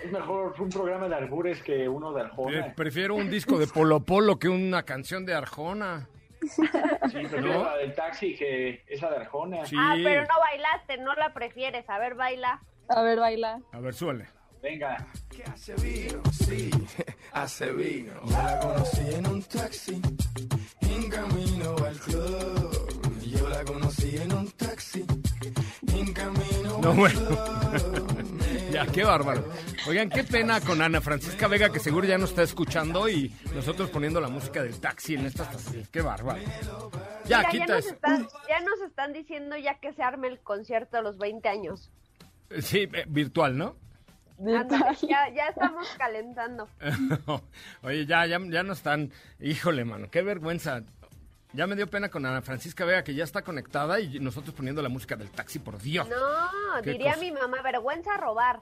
[0.03, 2.59] Es mejor un programa de albures que uno de Arjona.
[2.67, 6.07] Eh, prefiero un disco de Polo Polo que una canción de Arjona.
[6.41, 6.61] Sí,
[7.11, 7.63] prefiero ¿No?
[7.63, 9.65] la del taxi que esa de Arjona.
[9.65, 9.75] Sí.
[9.79, 11.89] Ah, pero no bailaste, no la prefieres.
[11.89, 12.59] A ver, baila.
[12.89, 13.59] A ver, baila.
[13.71, 14.27] A ver, súbele.
[14.63, 15.05] Venga.
[15.29, 16.69] Que hace vino, sí,
[17.33, 18.13] hace vino.
[18.25, 20.01] Yo la conocí en un taxi,
[20.79, 23.19] en camino al club.
[23.25, 25.05] Yo la conocí en un taxi,
[25.93, 27.19] en camino No, al bueno.
[27.27, 28.71] club.
[28.71, 29.43] ya, qué bárbaro.
[29.85, 33.89] Oigan, qué pena con Ana Francisca Vega, que seguro ya nos está escuchando y nosotros
[33.89, 35.85] poniendo la música del taxi en esta estación.
[35.91, 36.41] Qué bárbaro.
[37.25, 40.39] Ya, Mira, quita ya, nos están, ya nos están diciendo ya que se arme el
[40.39, 41.91] concierto de los 20 años.
[42.61, 43.82] Sí, eh, virtual, ¿no?
[44.39, 46.67] Ándale, ya, ya estamos calentando.
[47.83, 49.11] Oye, ya, ya, ya no están.
[49.39, 50.83] Híjole, mano, qué vergüenza.
[51.53, 54.81] Ya me dio pena con Ana Francisca Vega, que ya está conectada y nosotros poniendo
[54.81, 56.07] la música del taxi, por Dios.
[56.09, 57.19] No, diría cosa.
[57.21, 58.59] mi mamá, vergüenza robar.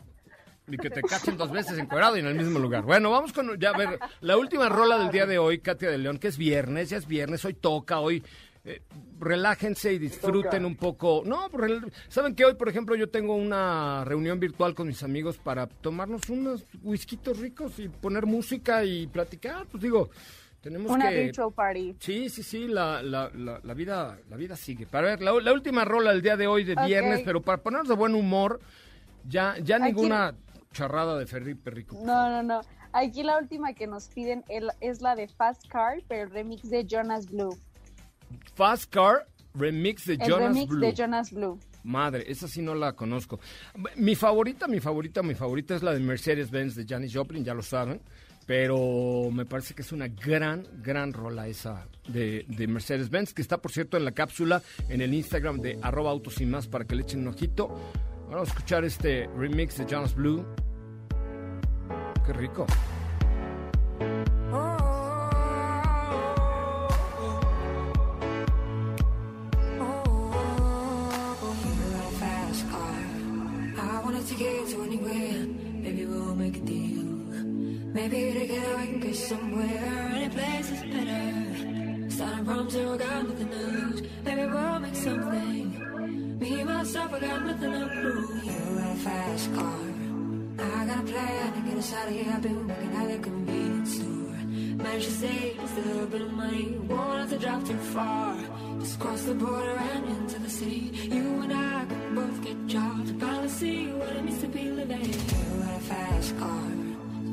[0.67, 2.83] Y que te cachen dos veces encuadrado y en el mismo lugar.
[2.83, 5.97] Bueno, vamos con, ya a ver, la última rola del día de hoy, Katia de
[5.97, 8.23] León, que es viernes, ya es viernes, hoy toca, hoy
[8.63, 8.81] eh,
[9.19, 11.23] relájense y disfruten un poco.
[11.25, 11.49] No,
[12.09, 16.29] saben que hoy, por ejemplo, yo tengo una reunión virtual con mis amigos para tomarnos
[16.29, 19.65] unos whiskitos ricos y poner música y platicar.
[19.67, 20.09] Pues digo,
[20.61, 21.23] tenemos Una que...
[21.23, 21.95] virtual party.
[21.99, 24.85] Sí, sí, sí, la, la, la, la vida, la vida sigue.
[24.85, 27.87] Para ver, la, la última rola del día de hoy de viernes, pero para ponernos
[27.89, 28.59] de buen humor,
[29.27, 30.35] ya, ya Aquí- ninguna
[30.71, 31.97] charrada de Felipe Rico.
[32.03, 32.61] No, no, no.
[32.93, 36.69] Aquí la última que nos piden el- es la de Fast Car, pero el remix
[36.69, 37.57] de Jonas Blue.
[38.55, 40.79] Fast Car Remix de El Jonas remix Blue.
[40.85, 41.59] de Jonas Blue.
[41.83, 43.39] Madre, esa sí no la conozco.
[43.95, 47.63] Mi favorita, mi favorita, mi favorita es la de Mercedes-Benz de Janis Joplin, ya lo
[47.63, 48.01] saben.
[48.47, 53.61] Pero me parece que es una gran, gran rola esa de, de Mercedes-Benz, que está,
[53.61, 56.95] por cierto, en la cápsula en el Instagram de arroba autos y más para que
[56.95, 57.67] le echen un ojito.
[58.29, 60.45] Vamos a escuchar este remix de Jonas Blue.
[62.25, 62.65] Qué rico.
[75.83, 77.03] Maybe we'll make a deal.
[77.93, 80.11] Maybe together we can get somewhere.
[80.15, 82.09] Any place is better.
[82.09, 84.01] Starting from zero, got nothing to lose.
[84.23, 86.39] Maybe we'll make something.
[86.39, 88.45] Me myself, I got nothing to prove.
[88.45, 89.79] You got a fast car.
[90.59, 92.33] I got a plan to get us out of here.
[92.33, 94.85] I've been working at a convenience store.
[94.85, 96.77] Managed to save just a little bit of money.
[96.87, 98.37] Won't have to drive too far.
[98.79, 100.91] Just cross the border and into the city.
[101.11, 101.85] You and I
[102.15, 102.57] both get
[103.93, 105.05] what it means to be living.
[105.05, 106.71] You got a fast car.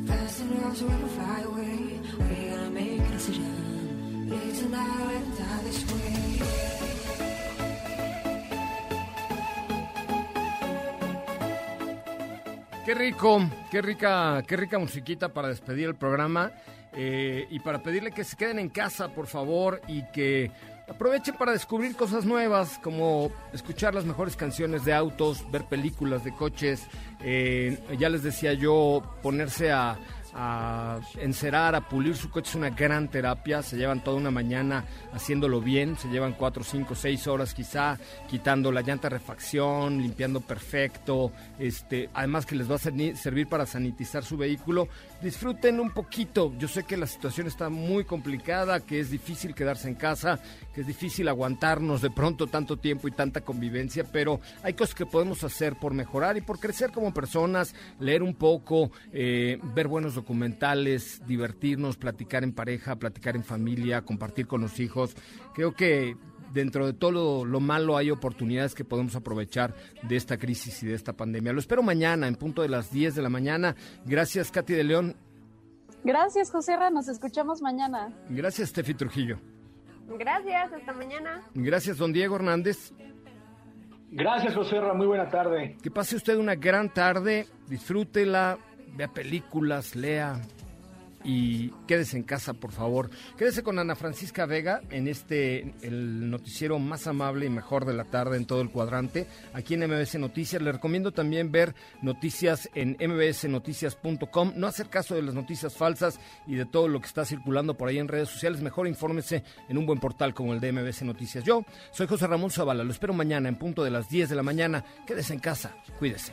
[0.06, 2.00] Fast enough can fly away.
[2.18, 4.28] We gotta make a decision.
[4.30, 6.38] Live tonight and die this way.
[12.84, 16.52] Qué rico, qué rica, qué rica musiquita para despedir el programa
[16.94, 20.50] eh, y para pedirle que se queden en casa, por favor, y que
[20.88, 26.32] aprovechen para descubrir cosas nuevas, como escuchar las mejores canciones de autos, ver películas de
[26.34, 26.86] coches.
[27.20, 29.98] eh, ya les decía yo, ponerse a,
[30.34, 33.62] a encerar, a pulir su coche es una gran terapia.
[33.62, 38.70] Se llevan toda una mañana haciéndolo bien, se llevan cuatro, cinco, seis horas quizá, quitando
[38.70, 41.32] la llanta refacción, limpiando perfecto.
[41.58, 44.88] Este, además que les va a servir para sanitizar su vehículo.
[45.20, 46.54] Disfruten un poquito.
[46.58, 50.38] Yo sé que la situación está muy complicada, que es difícil quedarse en casa,
[50.72, 55.06] que es difícil aguantarnos de pronto tanto tiempo y tanta convivencia, pero hay cosas que
[55.06, 60.14] podemos hacer por mejorar y por crecer como personas, leer un poco, eh, ver buenos
[60.14, 65.16] documentales, divertirnos, platicar en pareja, platicar en familia, compartir con los hijos.
[65.52, 66.16] Creo que
[66.52, 70.86] dentro de todo lo, lo malo hay oportunidades que podemos aprovechar de esta crisis y
[70.86, 71.52] de esta pandemia.
[71.52, 73.74] Lo espero mañana en punto de las 10 de la mañana.
[74.04, 75.16] Gracias, Katy de León.
[76.04, 78.08] Gracias, José Ra, nos escuchamos mañana.
[78.28, 79.38] Gracias, Tefi Trujillo.
[80.18, 81.42] Gracias, hasta mañana.
[81.54, 82.92] Gracias, don Diego Hernández.
[84.10, 85.76] Gracias, José Ra, muy buena tarde.
[85.82, 88.58] Que pase usted una gran tarde, disfrútela,
[88.96, 90.40] vea películas, lea
[91.24, 93.10] y quédese en casa, por favor.
[93.36, 98.04] Quédese con Ana Francisca Vega en este, el noticiero más amable y mejor de la
[98.04, 100.62] tarde en todo el cuadrante, aquí en MBS Noticias.
[100.62, 106.54] Le recomiendo también ver noticias en mbsnoticias.com, no hacer caso de las noticias falsas y
[106.54, 108.60] de todo lo que está circulando por ahí en redes sociales.
[108.60, 111.44] Mejor infórmese en un buen portal como el de MBS Noticias.
[111.44, 114.42] Yo soy José Ramón Zavala, lo espero mañana en punto de las 10 de la
[114.42, 114.84] mañana.
[115.06, 116.32] Quédese en casa, cuídese.